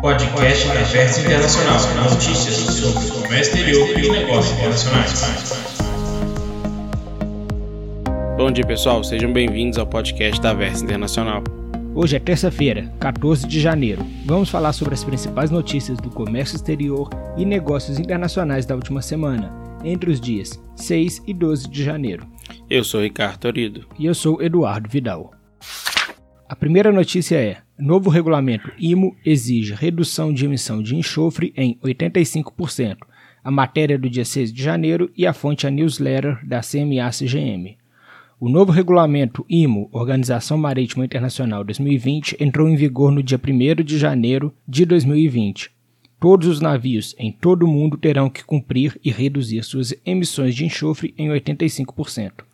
[0.00, 1.78] Podcast da Versa Internacional.
[2.10, 5.78] Notícias sobre o comércio exterior e negócios internacionais.
[8.38, 9.04] Bom dia, pessoal.
[9.04, 11.44] Sejam bem-vindos ao podcast da Versa Internacional.
[11.94, 14.02] Hoje é terça-feira, 14 de janeiro.
[14.24, 19.52] Vamos falar sobre as principais notícias do comércio exterior e negócios internacionais da última semana,
[19.84, 22.26] entre os dias 6 e 12 de janeiro.
[22.70, 23.86] Eu sou Ricardo Torido.
[23.98, 25.30] E eu sou Eduardo Vidal.
[26.48, 32.98] A primeira notícia é: novo regulamento IMO exige redução de emissão de enxofre em 85%.
[33.42, 37.78] A matéria do dia 6 de janeiro e a fonte é a newsletter da CMA-CGM.
[38.38, 43.98] O novo regulamento IMO, Organização Marítima Internacional 2020, entrou em vigor no dia 1 de
[43.98, 45.70] janeiro de 2020.
[46.18, 50.66] Todos os navios em todo o mundo terão que cumprir e reduzir suas emissões de
[50.66, 52.44] enxofre em 85%.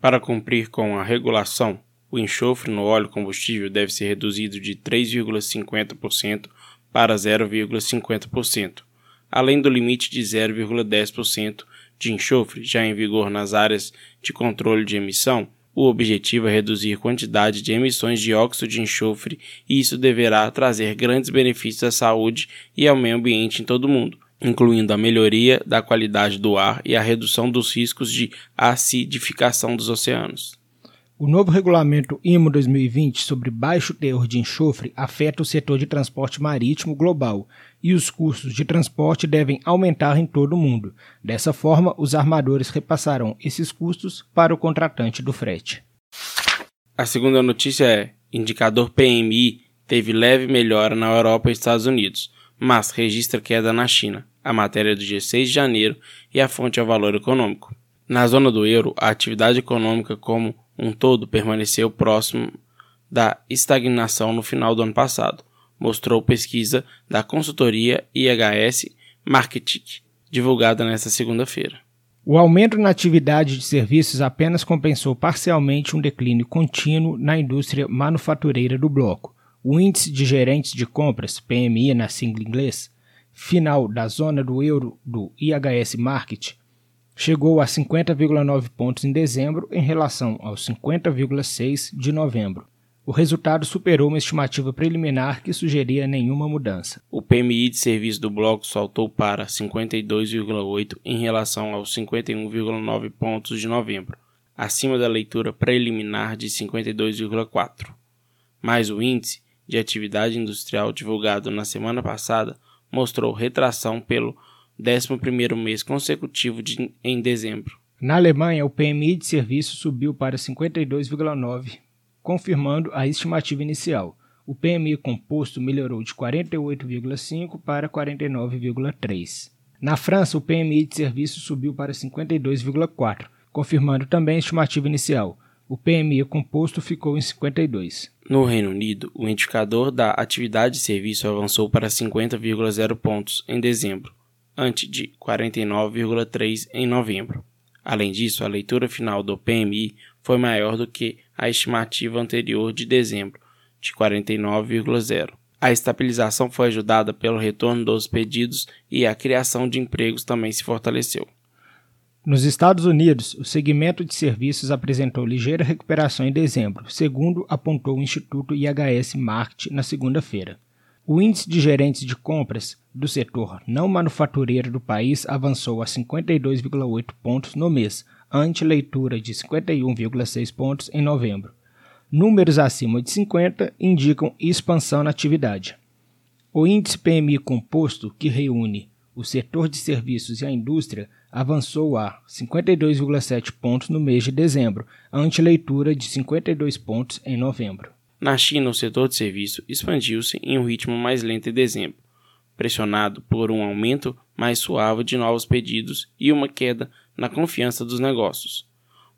[0.00, 1.78] Para cumprir com a regulação,
[2.10, 6.46] o enxofre no óleo combustível deve ser reduzido de 3,50%
[6.92, 8.82] para 0,50%,
[9.30, 11.64] além do limite de 0,10%
[11.98, 15.48] de enxofre já em vigor nas áreas de controle de emissão.
[15.72, 20.94] O objetivo é reduzir quantidade de emissões de óxido de enxofre e isso deverá trazer
[20.96, 25.62] grandes benefícios à saúde e ao meio ambiente em todo o mundo, incluindo a melhoria
[25.64, 30.59] da qualidade do ar e a redução dos riscos de acidificação dos oceanos.
[31.22, 36.40] O novo regulamento IMO 2020 sobre baixo teor de enxofre afeta o setor de transporte
[36.40, 37.46] marítimo global
[37.82, 40.94] e os custos de transporte devem aumentar em todo o mundo.
[41.22, 45.84] Dessa forma, os armadores repassarão esses custos para o contratante do frete.
[46.96, 52.92] A segunda notícia é: indicador PMI teve leve melhora na Europa e Estados Unidos, mas
[52.92, 54.26] registra queda na China.
[54.42, 55.98] A matéria é do dia 6 de janeiro
[56.32, 57.76] e a fonte é o valor econômico.
[58.08, 62.50] Na zona do euro, a atividade econômica como um todo permaneceu próximo
[63.10, 65.44] da estagnação no final do ano passado,
[65.78, 68.86] mostrou pesquisa da consultoria IHS
[69.24, 69.82] Marketing,
[70.30, 71.78] divulgada nesta segunda-feira.
[72.24, 78.78] O aumento na atividade de serviços apenas compensou parcialmente um declínio contínuo na indústria manufatureira
[78.78, 79.34] do bloco.
[79.62, 82.90] O índice de gerentes de compras, PMI na sigla inglês,
[83.32, 86.54] final da zona do euro do IHS Market,
[87.20, 92.66] chegou a 50,9 pontos em dezembro em relação aos 50,6 de novembro.
[93.04, 97.02] O resultado superou uma estimativa preliminar que sugeria nenhuma mudança.
[97.10, 103.68] O PMI de serviço do bloco saltou para 52,8 em relação aos 51,9 pontos de
[103.68, 104.16] novembro,
[104.56, 107.92] acima da leitura preliminar de 52,4.
[108.62, 112.56] Mas o índice de atividade industrial divulgado na semana passada
[112.90, 114.34] mostrou retração pelo
[114.80, 117.78] 11º mês consecutivo de, em dezembro.
[118.00, 121.78] Na Alemanha, o PMI de serviço subiu para 52,9,
[122.22, 124.16] confirmando a estimativa inicial.
[124.46, 129.50] O PMI composto melhorou de 48,5 para 49,3.
[129.80, 135.38] Na França, o PMI de serviço subiu para 52,4, confirmando também a estimativa inicial.
[135.68, 138.10] O PMI composto ficou em 52.
[138.28, 144.12] No Reino Unido, o indicador da atividade de serviço avançou para 50,0 pontos em dezembro,
[144.56, 147.44] ante de 49,3 em novembro.
[147.84, 152.84] Além disso, a leitura final do PMI foi maior do que a estimativa anterior de
[152.84, 153.40] dezembro,
[153.80, 155.32] de 49,0.
[155.60, 160.64] A estabilização foi ajudada pelo retorno dos pedidos e a criação de empregos também se
[160.64, 161.28] fortaleceu.
[162.24, 168.02] Nos Estados Unidos, o segmento de serviços apresentou ligeira recuperação em dezembro, segundo apontou o
[168.02, 170.58] Instituto IHS Market na segunda-feira.
[171.06, 177.14] O índice de gerentes de compras do setor não manufatureiro do país avançou a 52,8
[177.22, 181.52] pontos no mês, ante leitura de 51,6 pontos em novembro.
[182.12, 185.76] Números acima de 50 indicam expansão na atividade.
[186.52, 192.20] O índice PMI composto, que reúne o setor de serviços e a indústria, avançou a
[192.28, 197.90] 52,7 pontos no mês de dezembro, ante leitura de 52 pontos em novembro.
[198.20, 201.96] Na China, o setor de serviço expandiu-se em um ritmo mais lento em dezembro,
[202.54, 207.98] pressionado por um aumento mais suave de novos pedidos e uma queda na confiança dos
[207.98, 208.68] negócios,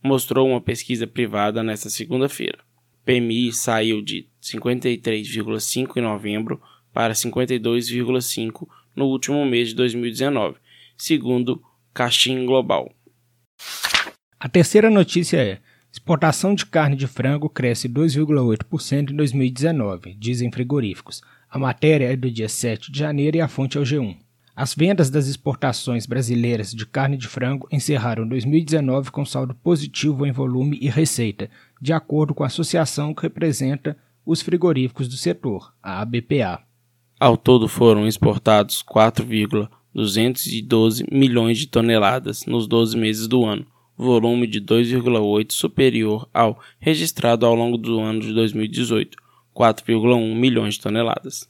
[0.01, 2.61] mostrou uma pesquisa privada nesta segunda-feira.
[3.05, 6.63] PMI saiu de 53,5 em novembro
[6.93, 10.59] para 52,5 no último mês de 2019,
[10.97, 11.61] segundo
[11.93, 12.95] Caixin Global.
[14.39, 15.61] A terceira notícia é:
[15.93, 21.21] Exportação de carne de frango cresce 2,8% em 2019, dizem frigoríficos.
[21.51, 24.17] A matéria é do dia 7 de janeiro e a fonte é o G1.
[24.57, 30.33] As vendas das exportações brasileiras de carne de frango encerraram 2019 com saldo positivo em
[30.33, 31.51] volume e receita,
[31.81, 33.95] de acordo com a associação que representa
[34.25, 36.63] os frigoríficos do setor, a ABPA.
[37.21, 43.67] Ao todo foram exportados 4,212 milhões de toneladas nos 12 meses do ano,
[44.03, 49.17] volume de 2,8 superior ao registrado ao longo do ano de 2018,
[49.55, 51.49] 4,1 milhões de toneladas.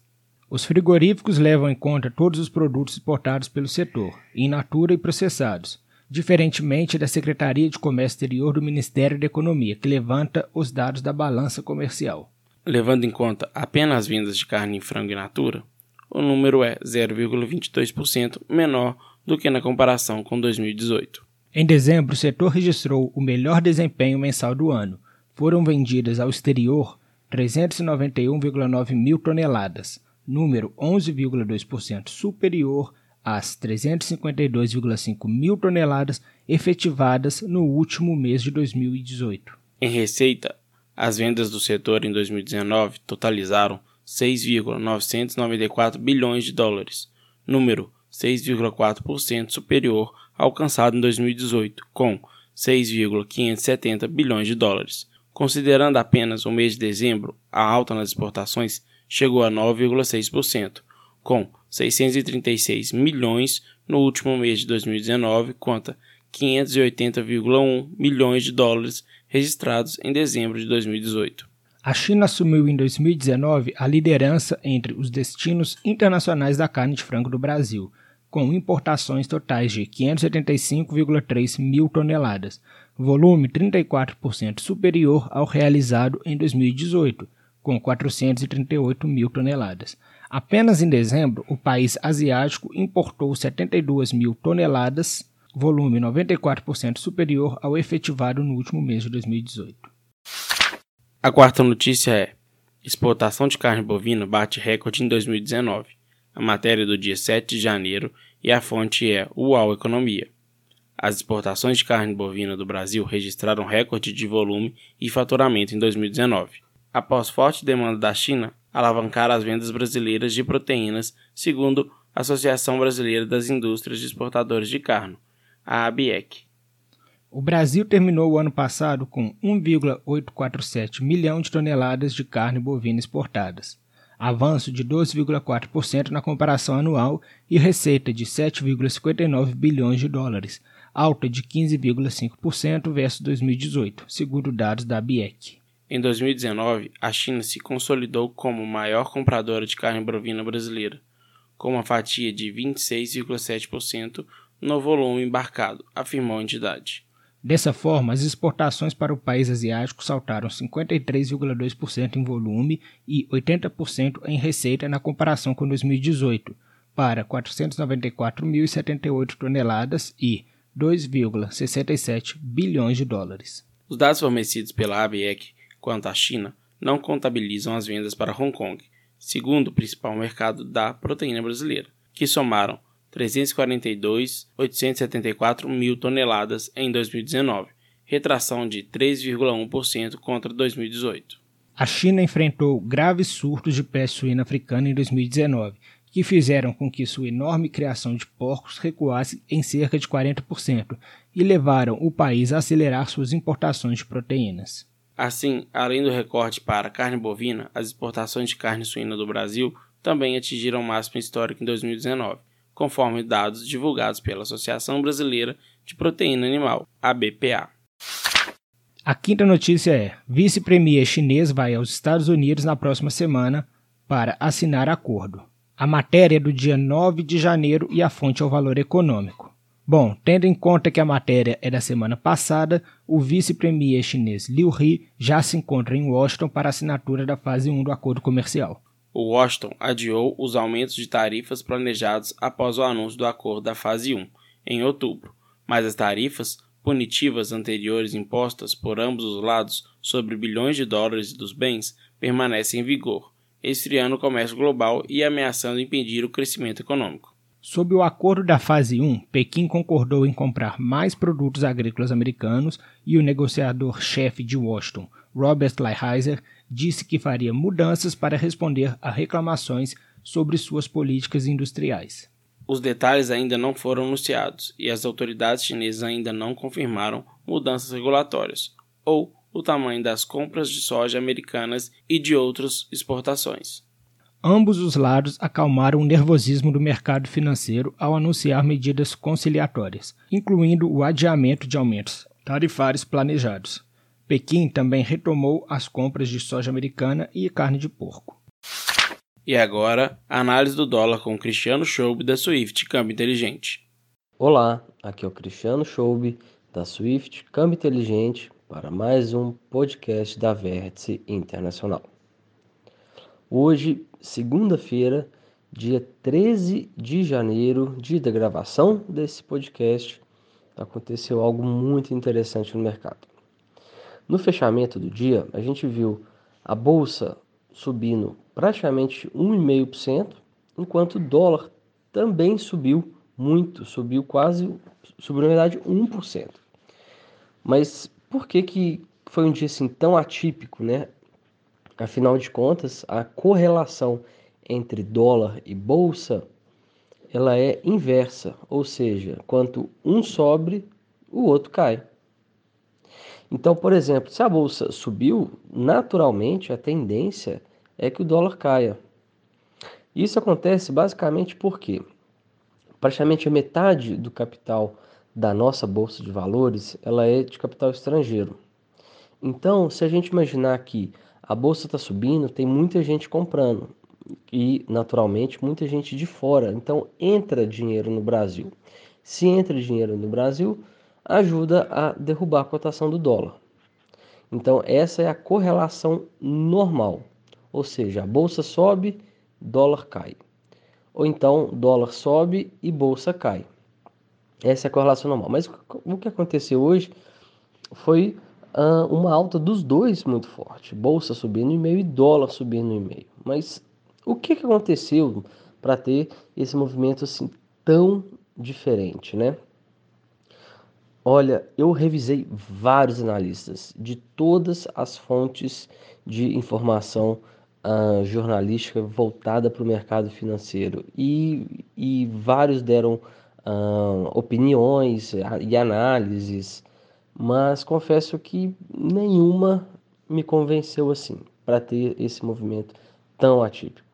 [0.49, 5.81] Os frigoríficos levam em conta todos os produtos exportados pelo setor, in natura e processados,
[6.11, 11.11] diferentemente da Secretaria de Comércio Exterior do Ministério da Economia, que levanta os dados da
[11.11, 12.31] balança comercial.
[12.67, 15.65] Levando em conta apenas as vendas de carne em frango in natura,
[16.11, 18.95] o número é 0,22% menor
[19.27, 21.32] do que na comparação com 2018.
[21.55, 24.99] Em dezembro, o setor registrou o melhor desempenho mensal do ano.
[25.35, 26.99] Foram vendidas ao exterior
[27.31, 38.51] 391,9 mil toneladas, número 11,2% superior às 352,5 mil toneladas efetivadas no último mês de
[38.51, 39.53] 2018.
[39.79, 40.57] Em receita,
[40.97, 47.11] as vendas do setor em 2019 totalizaram 6,994 bilhões de dólares,
[47.47, 52.21] número 6,4% superior alcançado em 2018, com
[52.55, 55.09] 6,570 bilhões de dólares.
[55.33, 60.83] Considerando apenas o mês de dezembro, a alta nas exportações chegou a 9,6%,
[61.23, 65.97] com 636 milhões no último mês de 2019 contra
[66.33, 71.49] 580,1 milhões de dólares registrados em dezembro de 2018.
[71.83, 77.29] A China assumiu em 2019 a liderança entre os destinos internacionais da carne de frango
[77.29, 77.93] do Brasil,
[78.33, 82.63] com importações totais de 575,3 mil toneladas,
[82.97, 87.29] volume 34% superior ao realizado em 2018
[87.63, 89.99] com 438 mil toneladas.
[90.31, 98.43] Apenas em dezembro, o país asiático importou 72 mil toneladas, volume 94% superior ao efetivado
[98.43, 99.77] no último mês de 2018.
[101.23, 102.33] A quarta notícia é:
[102.83, 106.02] exportação de carne bovina bate recorde em 2019.
[106.35, 108.13] A matéria do dia 7 de janeiro
[108.43, 110.29] e a fonte é UAU Economia.
[110.97, 116.63] As exportações de carne bovina do Brasil registraram recorde de volume e faturamento em 2019
[116.93, 123.25] após forte demanda da China, alavancar as vendas brasileiras de proteínas, segundo a Associação Brasileira
[123.25, 125.17] das Indústrias de Exportadores de Carne,
[125.65, 126.43] a ABEC.
[127.31, 133.81] O Brasil terminou o ano passado com 1,847 milhão de toneladas de carne bovina exportadas,
[134.23, 137.21] avanço de 12,4% na comparação anual
[137.51, 140.63] e receita de 7,59 bilhões de dólares,
[140.95, 145.59] alta de 15,5% versus 2018, segundo dados da ABEC.
[145.91, 151.01] Em 2019, a China se consolidou como maior compradora de carne bovina brasileira,
[151.59, 154.25] com uma fatia de 26,7%
[154.61, 157.05] no volume embarcado, afirmou a entidade.
[157.45, 164.39] Dessa forma, as exportações para o país asiático saltaram 53,2% em volume e 80% em
[164.39, 166.55] receita na comparação com 2018,
[166.95, 170.45] para 494.078 toneladas e
[170.79, 173.67] 2,67 bilhões de dólares.
[173.89, 175.49] Os dados fornecidos pela ABEC
[175.81, 178.85] quanto à China não contabilizam as vendas para Hong Kong,
[179.19, 182.79] segundo o principal mercado da proteína brasileira, que somaram
[183.17, 187.71] 342.874 mil toneladas em 2019,
[188.05, 191.41] retração de 3,1% contra 2018.
[191.75, 195.77] A China enfrentou graves surtos de peste suína africana em 2019,
[196.11, 200.99] que fizeram com que sua enorme criação de porcos recuasse em cerca de 40%
[201.35, 204.87] e levaram o país a acelerar suas importações de proteínas.
[205.17, 210.37] Assim, além do recorte para carne bovina, as exportações de carne suína do Brasil também
[210.37, 212.39] atingiram o máximo histórico em 2019,
[212.75, 217.69] conforme dados divulgados pela Associação Brasileira de Proteína Animal, ABPA.
[219.05, 223.67] A quinta notícia é: vice-premier chinês vai aos Estados Unidos na próxima semana
[224.07, 225.43] para assinar acordo.
[225.77, 229.53] A matéria é do dia 9 de janeiro e a fonte é o valor econômico.
[229.85, 234.71] Bom, tendo em conta que a matéria é da semana passada, o vice-premier chinês Liu
[234.71, 238.81] He já se encontra em Washington para a assinatura da fase 1 do acordo comercial.
[239.13, 244.15] O Washington adiou os aumentos de tarifas planejados após o anúncio do acordo da fase
[244.15, 244.27] 1,
[244.67, 245.35] em outubro,
[245.67, 251.53] mas as tarifas punitivas anteriores impostas por ambos os lados sobre bilhões de dólares dos
[251.53, 257.33] bens permanecem em vigor, esfriando o comércio global e ameaçando impedir o crescimento econômico.
[257.61, 262.77] Sob o acordo da fase 1, Pequim concordou em comprar mais produtos agrícolas americanos
[263.07, 266.43] e o negociador-chefe de Washington, Robert Lighthizer,
[266.73, 272.31] disse que faria mudanças para responder a reclamações sobre suas políticas industriais.
[272.67, 278.75] Os detalhes ainda não foram anunciados e as autoridades chinesas ainda não confirmaram mudanças regulatórias
[279.05, 283.83] ou o tamanho das compras de soja americanas e de outras exportações.
[284.43, 291.03] Ambos os lados acalmaram o nervosismo do mercado financeiro ao anunciar medidas conciliatórias, incluindo o
[291.03, 293.85] adiamento de aumentos tarifários planejados.
[294.27, 298.41] Pequim também retomou as compras de soja americana e carne de porco.
[299.45, 303.91] E agora, a análise do dólar com Cristiano Schoube da Swift Câmbio Inteligente.
[304.39, 306.39] Olá, aqui é o Cristiano Schoube
[306.73, 312.03] da Swift Câmbio Inteligente para mais um podcast da Vértice Internacional.
[313.51, 315.29] Hoje, segunda-feira,
[315.73, 320.23] dia 13 de janeiro, dia da gravação desse podcast,
[320.77, 323.32] aconteceu algo muito interessante no mercado.
[324.29, 326.23] No fechamento do dia, a gente viu
[326.65, 327.37] a bolsa
[327.73, 330.35] subindo praticamente 1,5%,
[330.79, 331.71] enquanto o dólar
[332.13, 334.73] também subiu muito, subiu quase,
[335.19, 336.51] subiu na verdade 1%.
[337.65, 341.09] Mas por que, que foi um dia assim tão atípico, né?
[341.97, 344.21] Afinal de contas, a correlação
[344.69, 346.47] entre dólar e bolsa
[347.33, 350.85] ela é inversa, ou seja, quanto um sobe,
[351.31, 352.03] o outro cai.
[353.53, 357.61] Então, por exemplo, se a bolsa subiu, naturalmente a tendência
[357.99, 358.99] é que o dólar caia.
[360.17, 362.01] Isso acontece basicamente porque
[362.99, 364.95] praticamente a metade do capital
[365.37, 368.57] da nossa bolsa de valores ela é de capital estrangeiro.
[369.43, 373.91] Então, se a gente imaginar que a bolsa está subindo, tem muita gente comprando
[374.51, 376.73] e, naturalmente, muita gente de fora.
[376.73, 378.73] Então, entra dinheiro no Brasil.
[379.23, 380.83] Se entra dinheiro no Brasil,
[381.25, 383.57] ajuda a derrubar a cotação do dólar.
[384.51, 387.21] Então, essa é a correlação normal.
[387.73, 389.19] Ou seja, a bolsa sobe,
[389.61, 390.37] dólar cai.
[391.15, 393.65] Ou então, dólar sobe e bolsa cai.
[394.63, 395.49] Essa é a correlação normal.
[395.49, 395.71] Mas
[396.05, 397.11] o que aconteceu hoje
[397.93, 398.37] foi
[398.75, 400.95] uh, uma alta dos dois muito forte.
[400.95, 403.27] Bolsa subindo em meio e dólar subindo em meio.
[403.45, 403.83] Mas
[404.25, 405.45] o que, que aconteceu
[405.81, 407.51] para ter esse movimento assim
[407.85, 408.23] tão
[408.57, 409.57] diferente, né?
[411.25, 415.89] Olha, eu revisei vários analistas de todas as fontes
[416.27, 417.39] de informação
[417.85, 423.21] uh, jornalística voltada para o mercado financeiro e, e vários deram
[423.65, 426.83] uh, opiniões e análises,
[427.33, 429.87] mas confesso que nenhuma
[430.29, 432.95] me convenceu assim para ter esse movimento
[433.39, 434.09] tão atípico.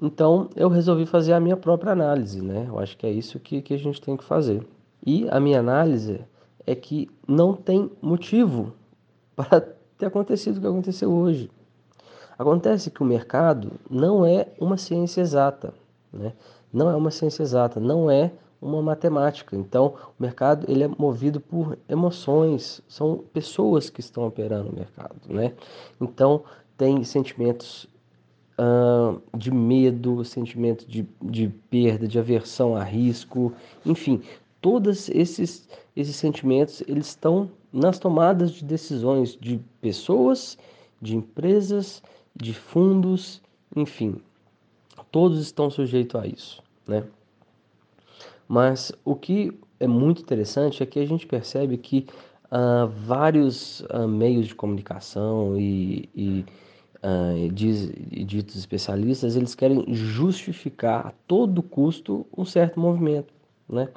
[0.00, 2.66] Então eu resolvi fazer a minha própria análise, né?
[2.68, 4.66] Eu acho que é isso que, que a gente tem que fazer.
[5.06, 6.20] E a minha análise
[6.66, 8.72] é que não tem motivo
[9.36, 9.60] para
[9.98, 11.50] ter acontecido o que aconteceu hoje.
[12.38, 15.72] Acontece que o mercado não é uma ciência exata,
[16.12, 16.32] né?
[16.72, 19.56] Não é uma ciência exata, não é uma matemática.
[19.56, 25.16] Então, o mercado ele é movido por emoções, são pessoas que estão operando o mercado,
[25.28, 25.52] né?
[26.00, 26.42] Então,
[26.76, 27.88] tem sentimentos
[28.58, 33.52] uh, de medo, sentimento de, de perda, de aversão a risco,
[33.84, 34.22] enfim,
[34.62, 40.56] todos esses, esses sentimentos eles estão nas tomadas de decisões de pessoas,
[41.00, 42.02] de empresas,
[42.34, 43.42] de fundos,
[43.76, 44.16] enfim,
[45.10, 47.04] todos estão sujeitos a isso, né?
[48.48, 52.06] Mas o que é muito interessante é que a gente percebe que
[52.46, 56.44] uh, vários uh, meios de comunicação e, e
[57.02, 57.90] uh, diz,
[58.26, 63.32] ditos especialistas eles querem justificar a todo custo um certo movimento,
[63.68, 63.88] né?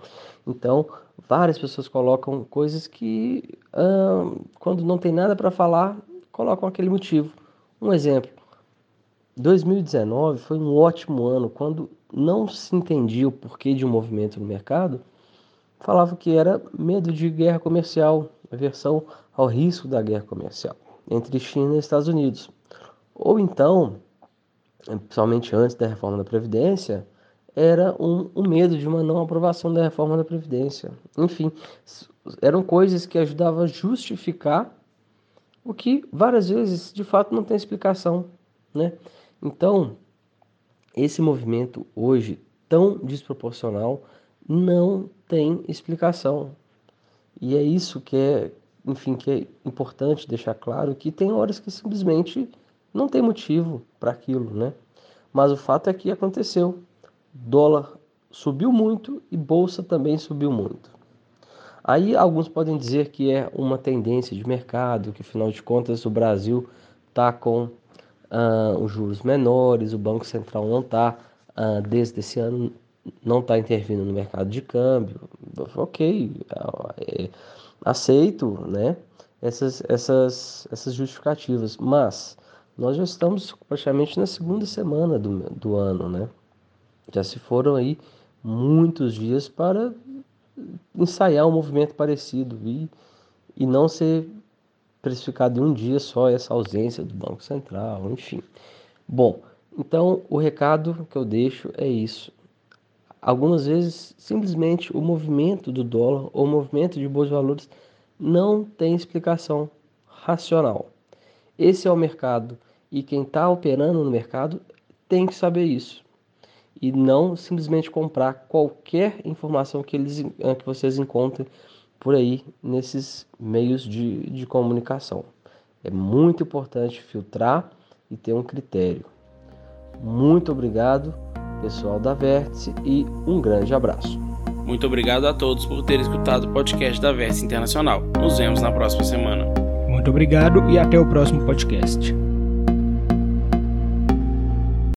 [0.45, 0.88] Então
[1.27, 3.57] várias pessoas colocam coisas que
[4.60, 5.98] quando não tem nada para falar
[6.31, 7.31] colocam aquele motivo.
[7.81, 8.31] Um exemplo:
[9.38, 14.45] 2019 foi um ótimo ano quando não se entendia o porquê de um movimento no
[14.45, 15.01] mercado,
[15.79, 19.03] falava que era medo de guerra comercial, aversão
[19.36, 20.75] ao risco da guerra comercial
[21.10, 22.50] entre China e Estados Unidos.
[23.13, 23.98] Ou então,
[24.86, 27.05] principalmente antes da reforma da Previdência,
[27.55, 30.91] era um, um medo de uma não aprovação da reforma da Previdência.
[31.17, 31.51] Enfim,
[32.41, 34.75] eram coisas que ajudavam a justificar
[35.63, 38.25] o que várias vezes de fato não tem explicação.
[38.74, 38.93] Né?
[39.41, 39.95] Então,
[40.95, 44.03] esse movimento hoje tão desproporcional
[44.47, 46.51] não tem explicação.
[47.39, 48.51] E é isso que é,
[48.85, 52.50] enfim, que é importante deixar claro que tem horas que simplesmente
[52.93, 54.74] não tem motivo para aquilo, né?
[55.33, 56.79] Mas o fato é que aconteceu.
[57.38, 57.98] Dólar
[58.32, 60.89] subiu muito e bolsa também subiu muito.
[61.84, 66.10] Aí alguns podem dizer que é uma tendência de mercado, que afinal de contas o
[66.10, 66.68] Brasil
[67.10, 71.18] está com uh, os juros menores, o Banco Central não está,
[71.51, 72.72] uh, desde esse ano,
[73.24, 75.20] não está intervindo no mercado de câmbio.
[75.75, 76.42] Ok,
[76.98, 77.30] é,
[77.84, 78.96] aceito né,
[79.42, 82.38] essas, essas, essas justificativas, mas
[82.77, 86.30] nós já estamos praticamente na segunda semana do, do ano, né?
[87.12, 87.97] Já se foram aí
[88.43, 89.93] muitos dias para
[90.95, 92.88] ensaiar um movimento parecido e,
[93.55, 94.29] e não ser
[95.01, 98.41] precificado em um dia só essa ausência do Banco Central, enfim.
[99.07, 99.39] Bom,
[99.77, 102.31] então o recado que eu deixo é isso.
[103.21, 107.67] Algumas vezes, simplesmente o movimento do dólar ou o movimento de bons valores
[108.19, 109.69] não tem explicação
[110.05, 110.89] racional.
[111.57, 112.57] Esse é o mercado
[112.91, 114.62] e quem está operando no mercado
[115.07, 116.04] tem que saber isso
[116.82, 121.48] e não simplesmente comprar qualquer informação que, eles, eh, que vocês encontrem
[122.00, 125.25] por aí nesses meios de, de comunicação.
[125.84, 127.72] É muito importante filtrar
[128.10, 129.05] e ter um critério.
[130.03, 131.13] Muito obrigado,
[131.62, 134.20] pessoal da Vértice, e um grande abraço.
[134.65, 138.01] Muito obrigado a todos por terem escutado o podcast da Vértice Internacional.
[138.20, 139.46] Nos vemos na próxima semana.
[139.88, 142.25] Muito obrigado e até o próximo podcast.